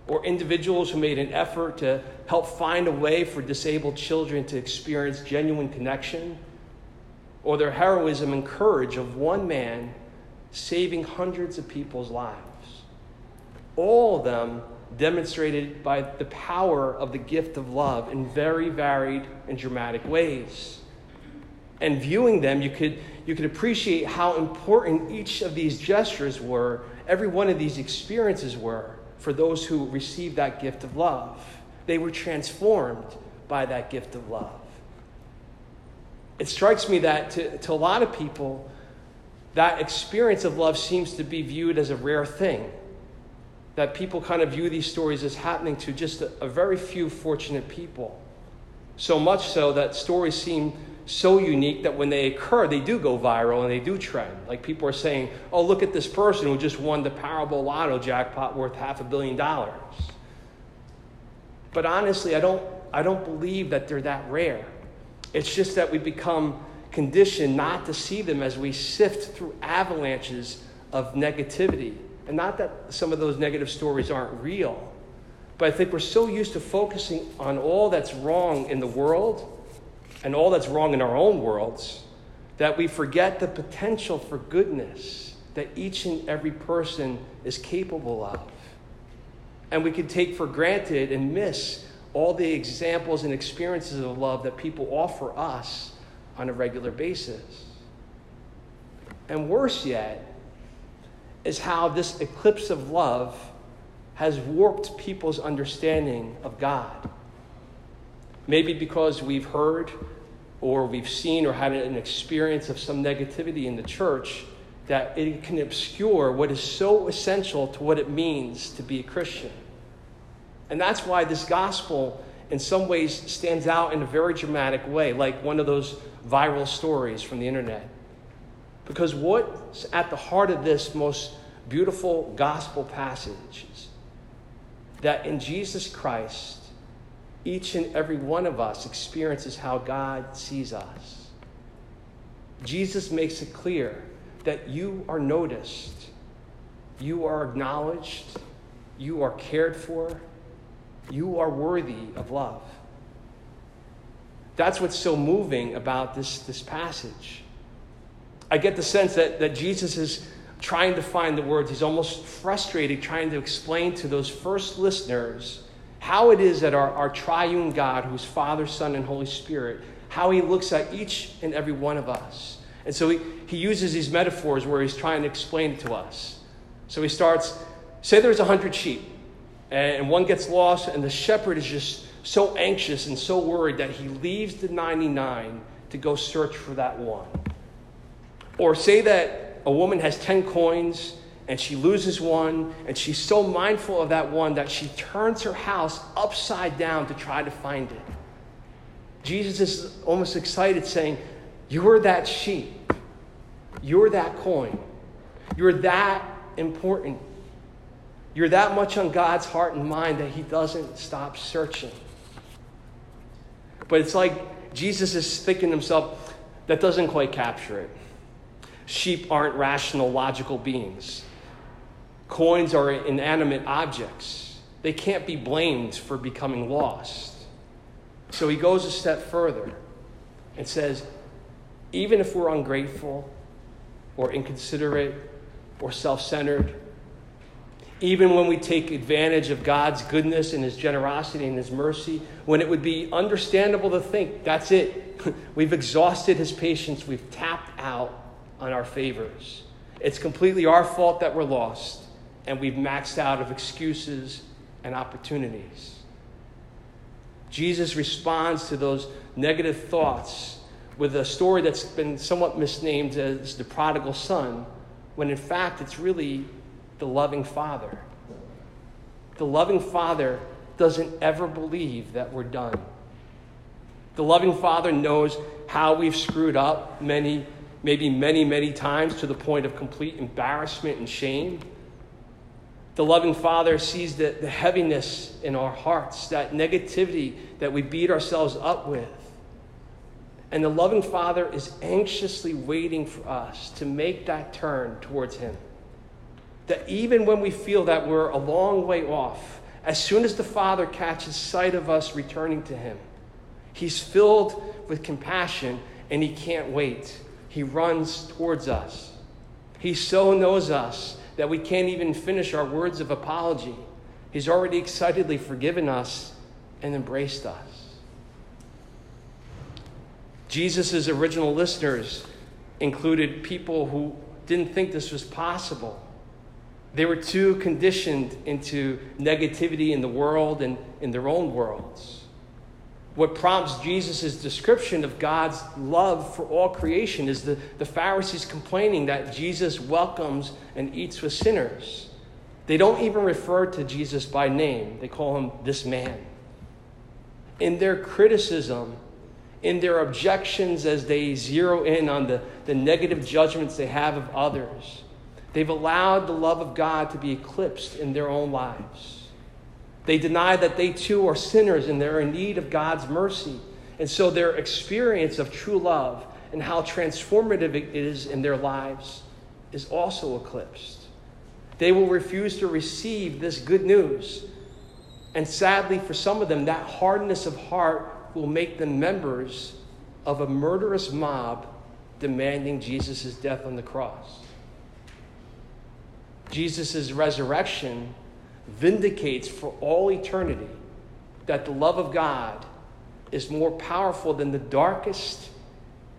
or 0.08 0.24
individuals 0.24 0.90
who 0.90 0.98
made 0.98 1.18
an 1.18 1.32
effort 1.32 1.78
to 1.78 2.00
help 2.26 2.46
find 2.46 2.88
a 2.88 2.92
way 2.92 3.24
for 3.24 3.42
disabled 3.42 3.94
children 3.94 4.44
to 4.46 4.56
experience 4.56 5.20
genuine 5.20 5.68
connection, 5.68 6.38
or 7.44 7.56
their 7.56 7.70
heroism 7.70 8.32
and 8.32 8.44
courage 8.44 8.96
of 8.96 9.16
one 9.16 9.46
man 9.46 9.94
saving 10.50 11.04
hundreds 11.04 11.58
of 11.58 11.68
people's 11.68 12.10
lives. 12.10 12.82
All 13.76 14.18
of 14.18 14.24
them 14.24 14.62
demonstrated 14.96 15.82
by 15.82 16.02
the 16.02 16.24
power 16.26 16.94
of 16.94 17.12
the 17.12 17.18
gift 17.18 17.56
of 17.56 17.70
love 17.70 18.10
in 18.10 18.26
very 18.30 18.68
varied 18.68 19.24
and 19.48 19.58
dramatic 19.58 20.06
ways. 20.06 20.80
And 21.80 22.00
viewing 22.00 22.40
them, 22.40 22.62
you 22.62 22.70
could, 22.70 22.98
you 23.26 23.34
could 23.34 23.44
appreciate 23.44 24.06
how 24.06 24.36
important 24.36 25.10
each 25.10 25.42
of 25.42 25.54
these 25.54 25.78
gestures 25.78 26.40
were, 26.40 26.82
every 27.06 27.28
one 27.28 27.48
of 27.48 27.58
these 27.58 27.78
experiences 27.78 28.56
were 28.56 28.96
for 29.18 29.32
those 29.32 29.66
who 29.66 29.86
received 29.90 30.36
that 30.36 30.60
gift 30.60 30.84
of 30.84 30.96
love. 30.96 31.44
They 31.86 31.98
were 31.98 32.10
transformed 32.10 33.06
by 33.46 33.66
that 33.66 33.90
gift 33.90 34.14
of 34.14 34.28
love. 34.28 34.60
It 36.38 36.48
strikes 36.48 36.88
me 36.88 37.00
that 37.00 37.32
to, 37.32 37.58
to 37.58 37.72
a 37.72 37.74
lot 37.74 38.02
of 38.02 38.16
people, 38.16 38.70
that 39.54 39.80
experience 39.80 40.44
of 40.44 40.56
love 40.56 40.78
seems 40.78 41.14
to 41.14 41.24
be 41.24 41.42
viewed 41.42 41.78
as 41.78 41.90
a 41.90 41.96
rare 41.96 42.24
thing. 42.24 42.70
That 43.78 43.94
people 43.94 44.20
kind 44.20 44.42
of 44.42 44.50
view 44.50 44.68
these 44.68 44.90
stories 44.90 45.22
as 45.22 45.36
happening 45.36 45.76
to 45.76 45.92
just 45.92 46.20
a, 46.20 46.32
a 46.40 46.48
very 46.48 46.76
few 46.76 47.08
fortunate 47.08 47.68
people. 47.68 48.20
So 48.96 49.20
much 49.20 49.50
so 49.50 49.72
that 49.74 49.94
stories 49.94 50.34
seem 50.34 50.72
so 51.06 51.38
unique 51.38 51.84
that 51.84 51.96
when 51.96 52.10
they 52.10 52.26
occur, 52.26 52.66
they 52.66 52.80
do 52.80 52.98
go 52.98 53.16
viral 53.16 53.62
and 53.62 53.70
they 53.70 53.78
do 53.78 53.96
trend. 53.96 54.36
Like 54.48 54.64
people 54.64 54.88
are 54.88 54.92
saying, 54.92 55.30
oh, 55.52 55.62
look 55.62 55.84
at 55.84 55.92
this 55.92 56.08
person 56.08 56.48
who 56.48 56.58
just 56.58 56.80
won 56.80 57.04
the 57.04 57.10
Powerball 57.10 57.62
Lotto 57.62 58.00
jackpot 58.00 58.56
worth 58.56 58.74
half 58.74 59.00
a 59.00 59.04
billion 59.04 59.36
dollars. 59.36 59.72
But 61.72 61.86
honestly, 61.86 62.34
I 62.34 62.40
don't, 62.40 62.60
I 62.92 63.04
don't 63.04 63.24
believe 63.24 63.70
that 63.70 63.86
they're 63.86 64.02
that 64.02 64.28
rare. 64.28 64.66
It's 65.32 65.54
just 65.54 65.76
that 65.76 65.92
we 65.92 65.98
become 65.98 66.60
conditioned 66.90 67.56
not 67.56 67.86
to 67.86 67.94
see 67.94 68.22
them 68.22 68.42
as 68.42 68.58
we 68.58 68.72
sift 68.72 69.36
through 69.36 69.54
avalanches 69.62 70.64
of 70.90 71.14
negativity. 71.14 71.94
And 72.28 72.36
not 72.36 72.58
that 72.58 72.70
some 72.90 73.12
of 73.12 73.18
those 73.18 73.38
negative 73.38 73.70
stories 73.70 74.10
aren't 74.10 74.42
real, 74.42 74.92
but 75.56 75.72
I 75.72 75.76
think 75.76 75.92
we're 75.92 75.98
so 75.98 76.28
used 76.28 76.52
to 76.52 76.60
focusing 76.60 77.26
on 77.40 77.56
all 77.56 77.88
that's 77.88 78.12
wrong 78.12 78.68
in 78.68 78.80
the 78.80 78.86
world 78.86 79.58
and 80.22 80.34
all 80.34 80.50
that's 80.50 80.68
wrong 80.68 80.92
in 80.92 81.00
our 81.00 81.16
own 81.16 81.40
worlds 81.40 82.02
that 82.58 82.76
we 82.76 82.86
forget 82.86 83.40
the 83.40 83.48
potential 83.48 84.18
for 84.18 84.36
goodness 84.36 85.36
that 85.54 85.68
each 85.74 86.04
and 86.04 86.28
every 86.28 86.50
person 86.50 87.18
is 87.44 87.56
capable 87.56 88.22
of. 88.24 88.40
And 89.70 89.82
we 89.82 89.90
can 89.90 90.06
take 90.06 90.36
for 90.36 90.46
granted 90.46 91.10
and 91.10 91.32
miss 91.32 91.86
all 92.12 92.34
the 92.34 92.52
examples 92.52 93.24
and 93.24 93.32
experiences 93.32 94.00
of 94.00 94.18
love 94.18 94.42
that 94.42 94.56
people 94.56 94.88
offer 94.90 95.36
us 95.36 95.92
on 96.36 96.48
a 96.48 96.52
regular 96.52 96.90
basis. 96.90 97.64
And 99.28 99.48
worse 99.48 99.86
yet 99.86 100.24
is 101.44 101.58
how 101.58 101.88
this 101.88 102.20
eclipse 102.20 102.70
of 102.70 102.90
love 102.90 103.38
has 104.14 104.38
warped 104.38 104.96
people's 104.98 105.38
understanding 105.38 106.36
of 106.42 106.58
God. 106.58 107.08
Maybe 108.46 108.72
because 108.72 109.22
we've 109.22 109.46
heard 109.46 109.92
or 110.60 110.86
we've 110.86 111.08
seen 111.08 111.46
or 111.46 111.52
had 111.52 111.72
an 111.72 111.96
experience 111.96 112.68
of 112.68 112.78
some 112.78 113.04
negativity 113.04 113.66
in 113.66 113.76
the 113.76 113.82
church 113.82 114.44
that 114.88 115.16
it 115.16 115.42
can 115.42 115.58
obscure 115.60 116.32
what 116.32 116.50
is 116.50 116.60
so 116.60 117.08
essential 117.08 117.68
to 117.68 117.82
what 117.82 117.98
it 117.98 118.10
means 118.10 118.70
to 118.70 118.82
be 118.82 119.00
a 119.00 119.02
Christian. 119.02 119.52
And 120.70 120.80
that's 120.80 121.06
why 121.06 121.24
this 121.24 121.44
gospel, 121.44 122.24
in 122.50 122.58
some 122.58 122.88
ways, 122.88 123.14
stands 123.30 123.66
out 123.66 123.92
in 123.92 124.02
a 124.02 124.06
very 124.06 124.34
dramatic 124.34 124.86
way, 124.88 125.12
like 125.12 125.42
one 125.44 125.60
of 125.60 125.66
those 125.66 125.94
viral 126.26 126.66
stories 126.66 127.22
from 127.22 127.38
the 127.38 127.46
internet. 127.46 127.88
Because 128.88 129.14
what's 129.14 129.86
at 129.92 130.10
the 130.10 130.16
heart 130.16 130.50
of 130.50 130.64
this 130.64 130.94
most 130.94 131.32
beautiful 131.68 132.32
gospel 132.36 132.82
passage 132.82 133.66
is 133.72 133.88
that 135.02 135.26
in 135.26 135.38
Jesus 135.38 135.88
Christ, 135.88 136.58
each 137.44 137.74
and 137.74 137.94
every 137.94 138.16
one 138.16 138.46
of 138.46 138.58
us 138.58 138.86
experiences 138.86 139.56
how 139.56 139.78
God 139.78 140.36
sees 140.36 140.72
us. 140.72 141.28
Jesus 142.64 143.12
makes 143.12 143.42
it 143.42 143.52
clear 143.52 144.02
that 144.44 144.68
you 144.68 145.04
are 145.08 145.20
noticed, 145.20 146.08
you 146.98 147.26
are 147.26 147.44
acknowledged, 147.48 148.24
you 148.98 149.22
are 149.22 149.32
cared 149.32 149.76
for, 149.76 150.18
you 151.10 151.38
are 151.38 151.50
worthy 151.50 152.08
of 152.16 152.30
love. 152.30 152.62
That's 154.56 154.80
what's 154.80 154.96
so 154.96 155.14
moving 155.14 155.74
about 155.76 156.14
this, 156.14 156.40
this 156.40 156.62
passage. 156.62 157.42
I 158.50 158.58
get 158.58 158.76
the 158.76 158.82
sense 158.82 159.14
that, 159.14 159.38
that 159.40 159.54
Jesus 159.54 159.96
is 159.96 160.28
trying 160.60 160.94
to 160.94 161.02
find 161.02 161.36
the 161.36 161.42
words. 161.42 161.70
He's 161.70 161.82
almost 161.82 162.24
frustrated 162.24 163.02
trying 163.02 163.30
to 163.30 163.38
explain 163.38 163.94
to 163.96 164.08
those 164.08 164.28
first 164.28 164.78
listeners 164.78 165.62
how 165.98 166.30
it 166.30 166.40
is 166.40 166.60
that 166.60 166.74
our, 166.74 166.90
our 166.90 167.10
triune 167.10 167.70
God, 167.70 168.04
who's 168.04 168.24
Father, 168.24 168.66
Son, 168.66 168.94
and 168.94 169.04
Holy 169.04 169.26
Spirit, 169.26 169.80
how 170.08 170.30
he 170.30 170.40
looks 170.40 170.72
at 170.72 170.92
each 170.94 171.32
and 171.42 171.52
every 171.52 171.72
one 171.72 171.96
of 171.96 172.08
us. 172.08 172.58
And 172.86 172.94
so 172.94 173.10
he, 173.10 173.20
he 173.46 173.56
uses 173.56 173.92
these 173.92 174.10
metaphors 174.10 174.64
where 174.64 174.80
he's 174.80 174.96
trying 174.96 175.22
to 175.22 175.28
explain 175.28 175.72
it 175.72 175.80
to 175.80 175.92
us. 175.92 176.38
So 176.86 177.02
he 177.02 177.08
starts, 177.08 177.58
say 178.00 178.20
there's 178.20 178.40
a 178.40 178.44
hundred 178.44 178.74
sheep, 178.74 179.02
and 179.70 180.08
one 180.08 180.24
gets 180.24 180.48
lost, 180.48 180.88
and 180.88 181.04
the 181.04 181.10
shepherd 181.10 181.58
is 181.58 181.66
just 181.66 182.06
so 182.22 182.56
anxious 182.56 183.06
and 183.06 183.18
so 183.18 183.38
worried 183.38 183.76
that 183.78 183.90
he 183.90 184.08
leaves 184.08 184.56
the 184.56 184.68
99 184.68 185.60
to 185.90 185.98
go 185.98 186.14
search 186.16 186.56
for 186.56 186.72
that 186.74 186.98
one. 186.98 187.26
Or 188.58 188.74
say 188.74 189.00
that 189.02 189.62
a 189.64 189.72
woman 189.72 190.00
has 190.00 190.18
10 190.18 190.44
coins 190.44 191.14
and 191.48 191.58
she 191.58 191.76
loses 191.76 192.20
one, 192.20 192.74
and 192.86 192.96
she's 192.96 193.16
so 193.16 193.42
mindful 193.42 194.02
of 194.02 194.10
that 194.10 194.30
one 194.30 194.54
that 194.54 194.70
she 194.70 194.88
turns 194.88 195.42
her 195.42 195.54
house 195.54 195.98
upside 196.14 196.76
down 196.76 197.06
to 197.06 197.14
try 197.14 197.42
to 197.42 197.50
find 197.50 197.90
it. 197.90 198.00
Jesus 199.22 199.60
is 199.60 199.96
almost 200.04 200.36
excited, 200.36 200.84
saying, 200.84 201.16
You're 201.70 202.00
that 202.00 202.28
sheep. 202.28 202.92
You're 203.82 204.10
that 204.10 204.36
coin. 204.36 204.78
You're 205.56 205.72
that 205.72 206.22
important. 206.58 207.18
You're 208.34 208.50
that 208.50 208.74
much 208.74 208.98
on 208.98 209.10
God's 209.10 209.46
heart 209.46 209.74
and 209.74 209.88
mind 209.88 210.18
that 210.18 210.30
He 210.30 210.42
doesn't 210.42 210.98
stop 210.98 211.38
searching. 211.38 211.92
But 213.88 214.02
it's 214.02 214.14
like 214.14 214.74
Jesus 214.74 215.14
is 215.14 215.42
thinking 215.42 215.70
to 215.70 215.76
himself, 215.76 216.34
that 216.66 216.80
doesn't 216.80 217.08
quite 217.08 217.32
capture 217.32 217.80
it. 217.80 217.90
Sheep 218.88 219.30
aren't 219.30 219.54
rational, 219.54 220.10
logical 220.10 220.56
beings. 220.56 221.22
Coins 222.26 222.74
are 222.74 222.90
inanimate 222.90 223.66
objects. 223.66 224.58
They 224.80 224.94
can't 224.94 225.26
be 225.26 225.36
blamed 225.36 225.94
for 225.94 226.16
becoming 226.16 226.70
lost. 226.70 227.34
So 228.30 228.48
he 228.48 228.56
goes 228.56 228.86
a 228.86 228.90
step 228.90 229.20
further 229.20 229.74
and 230.56 230.66
says, 230.66 231.06
even 231.92 232.18
if 232.18 232.34
we're 232.34 232.48
ungrateful 232.48 233.28
or 234.16 234.32
inconsiderate 234.32 235.14
or 235.80 235.92
self 235.92 236.22
centered, 236.22 236.74
even 238.00 238.34
when 238.34 238.46
we 238.46 238.56
take 238.56 238.90
advantage 238.90 239.50
of 239.50 239.64
God's 239.64 240.00
goodness 240.00 240.54
and 240.54 240.64
His 240.64 240.78
generosity 240.78 241.46
and 241.46 241.58
His 241.58 241.70
mercy, 241.70 242.22
when 242.46 242.62
it 242.62 242.68
would 242.70 242.82
be 242.82 243.10
understandable 243.12 243.90
to 243.90 244.00
think, 244.00 244.44
that's 244.44 244.70
it. 244.70 245.20
We've 245.54 245.74
exhausted 245.74 246.38
His 246.38 246.52
patience, 246.52 247.06
we've 247.06 247.30
tapped 247.30 247.78
out 247.78 248.27
on 248.60 248.72
our 248.72 248.84
favors. 248.84 249.62
It's 250.00 250.18
completely 250.18 250.66
our 250.66 250.84
fault 250.84 251.20
that 251.20 251.34
we're 251.34 251.44
lost 251.44 252.02
and 252.46 252.60
we've 252.60 252.74
maxed 252.74 253.18
out 253.18 253.40
of 253.40 253.50
excuses 253.50 254.42
and 254.84 254.94
opportunities. 254.94 255.96
Jesus 257.50 257.96
responds 257.96 258.68
to 258.68 258.76
those 258.76 259.06
negative 259.36 259.84
thoughts 259.84 260.58
with 260.96 261.14
a 261.16 261.24
story 261.24 261.62
that's 261.62 261.84
been 261.84 262.18
somewhat 262.18 262.58
misnamed 262.58 263.16
as 263.16 263.56
the 263.56 263.64
prodigal 263.64 264.12
son, 264.12 264.66
when 265.14 265.30
in 265.30 265.36
fact 265.36 265.80
it's 265.80 265.98
really 265.98 266.44
the 266.98 267.06
loving 267.06 267.44
father. 267.44 267.98
The 269.36 269.46
loving 269.46 269.80
father 269.80 270.40
doesn't 270.76 271.22
ever 271.22 271.46
believe 271.46 272.12
that 272.14 272.32
we're 272.32 272.44
done. 272.44 272.80
The 274.16 274.24
loving 274.24 274.56
father 274.56 274.90
knows 274.90 275.36
how 275.68 275.94
we've 275.94 276.16
screwed 276.16 276.56
up 276.56 277.00
many, 277.00 277.46
maybe 277.82 278.10
many, 278.10 278.44
many 278.44 278.72
times 278.72 279.16
to 279.16 279.26
the 279.26 279.34
point 279.34 279.66
of 279.66 279.76
complete 279.76 280.16
embarrassment 280.16 280.98
and 280.98 281.08
shame. 281.08 281.60
The 282.96 283.04
loving 283.04 283.34
Father 283.34 283.78
sees 283.78 284.16
the, 284.16 284.34
the 284.40 284.50
heaviness 284.50 285.38
in 285.42 285.54
our 285.54 285.72
hearts, 285.72 286.28
that 286.28 286.52
negativity 286.52 287.34
that 287.60 287.72
we 287.72 287.82
beat 287.82 288.10
ourselves 288.10 288.56
up 288.56 288.88
with. 288.88 289.08
And 290.50 290.64
the 290.64 290.68
loving 290.68 291.02
Father 291.02 291.48
is 291.52 291.72
anxiously 291.82 292.54
waiting 292.54 293.06
for 293.06 293.28
us 293.28 293.70
to 293.72 293.84
make 293.84 294.26
that 294.26 294.52
turn 294.52 294.98
towards 295.00 295.36
Him. 295.36 295.56
That 296.66 296.88
even 296.88 297.26
when 297.26 297.40
we 297.40 297.50
feel 297.50 297.84
that 297.84 298.06
we're 298.06 298.30
a 298.30 298.38
long 298.38 298.86
way 298.86 299.06
off, 299.06 299.60
as 299.84 300.02
soon 300.02 300.24
as 300.24 300.36
the 300.36 300.44
Father 300.44 300.86
catches 300.86 301.36
sight 301.36 301.74
of 301.74 301.88
us 301.88 302.16
returning 302.16 302.62
to 302.64 302.76
Him, 302.76 302.98
He's 303.74 304.00
filled 304.02 304.74
with 304.88 305.02
compassion 305.02 305.80
and 306.10 306.22
He 306.22 306.34
can't 306.34 306.70
wait. 306.70 307.20
He 307.48 307.62
runs 307.62 308.26
towards 308.28 308.68
us. 308.68 309.12
He 309.78 309.94
so 309.94 310.36
knows 310.36 310.70
us 310.70 311.16
that 311.36 311.48
we 311.48 311.58
can't 311.58 311.88
even 311.88 312.12
finish 312.12 312.52
our 312.52 312.64
words 312.64 313.00
of 313.00 313.10
apology. 313.10 313.76
He's 314.30 314.48
already 314.48 314.78
excitedly 314.78 315.38
forgiven 315.38 315.88
us 315.88 316.32
and 316.82 316.94
embraced 316.94 317.46
us. 317.46 317.86
Jesus' 320.48 321.08
original 321.08 321.54
listeners 321.54 322.26
included 322.80 323.42
people 323.42 323.86
who 323.86 324.16
didn't 324.46 324.74
think 324.74 324.92
this 324.92 325.12
was 325.12 325.22
possible. 325.22 326.02
They 326.94 327.04
were 327.04 327.16
too 327.16 327.56
conditioned 327.56 328.36
into 328.46 328.98
negativity 329.18 329.90
in 329.90 330.00
the 330.00 330.08
world 330.08 330.62
and 330.62 330.78
in 331.00 331.10
their 331.10 331.28
own 331.28 331.54
worlds 331.54 332.17
what 333.18 333.34
prompts 333.34 333.80
Jesus' 333.80 334.36
description 334.36 335.02
of 335.02 335.18
God's 335.18 335.60
love 335.76 336.36
for 336.36 336.44
all 336.44 336.68
creation 336.68 337.28
is 337.28 337.42
the, 337.42 337.58
the 337.78 337.84
Pharisees 337.84 338.44
complaining 338.44 339.06
that 339.06 339.34
Jesus 339.34 339.80
welcomes 339.80 340.52
and 340.76 340.94
eats 340.94 341.20
with 341.20 341.32
sinners. 341.32 342.10
They 342.68 342.76
don't 342.76 343.02
even 343.02 343.24
refer 343.24 343.66
to 343.66 343.82
Jesus 343.82 344.24
by 344.24 344.48
name, 344.48 344.98
they 345.00 345.08
call 345.08 345.36
him 345.36 345.50
this 345.64 345.84
man. 345.84 346.16
In 347.58 347.80
their 347.80 348.00
criticism, 348.00 348.96
in 349.64 349.80
their 349.80 349.98
objections 349.98 350.86
as 350.86 351.06
they 351.06 351.34
zero 351.34 351.82
in 351.82 352.08
on 352.08 352.28
the, 352.28 352.40
the 352.66 352.74
negative 352.76 353.26
judgments 353.26 353.76
they 353.76 353.88
have 353.88 354.16
of 354.16 354.30
others, 354.32 355.02
they've 355.54 355.68
allowed 355.68 356.28
the 356.28 356.32
love 356.32 356.60
of 356.60 356.76
God 356.76 357.10
to 357.10 357.18
be 357.18 357.32
eclipsed 357.32 357.96
in 357.96 358.12
their 358.12 358.28
own 358.28 358.52
lives. 358.52 359.17
They 360.08 360.16
deny 360.16 360.56
that 360.56 360.78
they 360.78 360.94
too 360.94 361.28
are 361.28 361.36
sinners 361.36 361.86
and 361.86 362.00
they're 362.00 362.20
in 362.20 362.32
need 362.32 362.56
of 362.56 362.70
God's 362.70 363.06
mercy. 363.08 363.60
And 363.98 364.08
so 364.08 364.30
their 364.30 364.56
experience 364.56 365.38
of 365.38 365.52
true 365.52 365.78
love 365.78 366.24
and 366.50 366.62
how 366.62 366.80
transformative 366.80 367.74
it 367.74 367.94
is 367.94 368.24
in 368.24 368.40
their 368.40 368.56
lives 368.56 369.20
is 369.70 369.86
also 369.90 370.36
eclipsed. 370.36 371.02
They 371.76 371.92
will 371.92 372.06
refuse 372.06 372.58
to 372.60 372.68
receive 372.68 373.38
this 373.38 373.58
good 373.58 373.84
news. 373.84 374.46
And 375.34 375.46
sadly, 375.46 375.98
for 375.98 376.14
some 376.14 376.40
of 376.40 376.48
them, 376.48 376.64
that 376.64 376.86
hardness 376.86 377.44
of 377.44 377.54
heart 377.66 378.10
will 378.32 378.46
make 378.46 378.78
them 378.78 378.98
members 378.98 379.74
of 380.24 380.40
a 380.40 380.48
murderous 380.48 381.12
mob 381.12 381.66
demanding 382.18 382.80
Jesus' 382.80 383.34
death 383.34 383.66
on 383.66 383.76
the 383.76 383.82
cross. 383.82 384.38
Jesus' 386.50 387.12
resurrection 387.12 388.14
vindicates 388.68 389.48
for 389.48 389.74
all 389.80 390.10
eternity 390.10 390.68
that 391.46 391.64
the 391.64 391.70
love 391.70 391.98
of 391.98 392.12
God 392.12 392.64
is 393.32 393.50
more 393.50 393.70
powerful 393.72 394.34
than 394.34 394.52
the 394.52 394.58
darkest, 394.58 395.50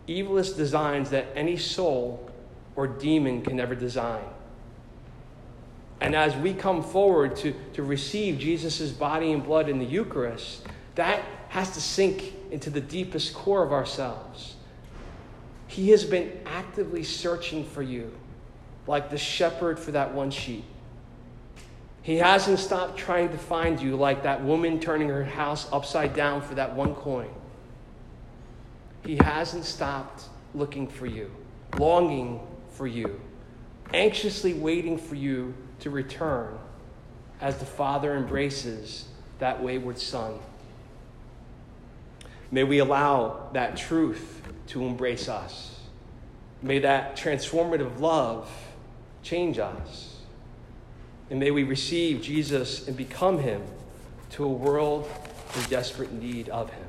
evilest 0.08 0.58
designs 0.58 1.12
that 1.12 1.28
any 1.36 1.58
soul 1.58 2.30
or 2.76 2.88
demon 2.88 3.42
can 3.42 3.60
ever 3.60 3.76
design. 3.76 4.24
And 6.02 6.16
as 6.16 6.36
we 6.36 6.54
come 6.54 6.82
forward 6.82 7.36
to, 7.38 7.54
to 7.74 7.84
receive 7.84 8.40
Jesus' 8.40 8.92
body 8.92 9.32
and 9.32 9.44
blood 9.44 9.70
in 9.70 9.80
the 9.80 9.86
Eucharist, 9.86 10.66
that 10.96 11.22
has 11.50 11.72
to 11.72 11.82
sink 11.82 12.34
into 12.52 12.70
the 12.70 12.82
deepest 12.82 13.34
core 13.34 13.64
of 13.64 13.72
ourselves. 13.72 14.56
He 15.68 15.90
has 15.90 16.04
been 16.04 16.40
actively 16.46 17.04
searching 17.04 17.66
for 17.66 17.84
you, 17.84 18.12
like 18.88 19.10
the 19.10 19.18
shepherd 19.18 19.78
for 19.78 19.92
that 19.92 20.14
one 20.14 20.32
sheep. 20.32 20.64
He 22.02 22.18
hasn't 22.18 22.60
stopped 22.60 22.98
trying 22.98 23.30
to 23.30 23.38
find 23.38 23.80
you, 23.80 23.96
like 23.96 24.24
that 24.24 24.44
woman 24.44 24.80
turning 24.80 25.10
her 25.10 25.24
house 25.24 25.68
upside 25.72 26.16
down 26.16 26.42
for 26.42 26.56
that 26.56 26.76
one 26.76 26.96
coin. 26.96 27.30
He 29.06 29.18
hasn't 29.18 29.66
stopped 29.66 30.24
looking 30.54 30.88
for 30.88 31.06
you, 31.06 31.32
longing 31.78 32.40
for 32.72 32.88
you, 32.88 33.20
anxiously 33.94 34.54
waiting 34.54 34.98
for 34.98 35.16
you 35.16 35.54
to 35.80 35.90
return 35.90 36.58
as 37.42 37.58
the 37.58 37.66
Father 37.66 38.16
embraces 38.16 39.06
that 39.40 39.62
wayward 39.62 40.00
son. 40.00 40.40
May 42.52 42.64
we 42.64 42.80
allow 42.80 43.50
that 43.54 43.78
truth 43.78 44.42
to 44.68 44.84
embrace 44.84 45.30
us. 45.30 45.80
May 46.62 46.80
that 46.80 47.16
transformative 47.16 48.00
love 48.00 48.50
change 49.24 49.60
us. 49.60 50.09
And 51.30 51.40
may 51.40 51.52
we 51.52 51.64
receive 51.64 52.22
Jesus 52.22 52.88
and 52.88 52.98
become 52.98 53.40
him 53.40 53.62
to 54.32 54.44
a 54.44 54.50
world 54.50 55.10
in 55.56 55.64
desperate 55.70 56.12
need 56.12 56.50
of 56.50 56.70
him. 56.72 56.89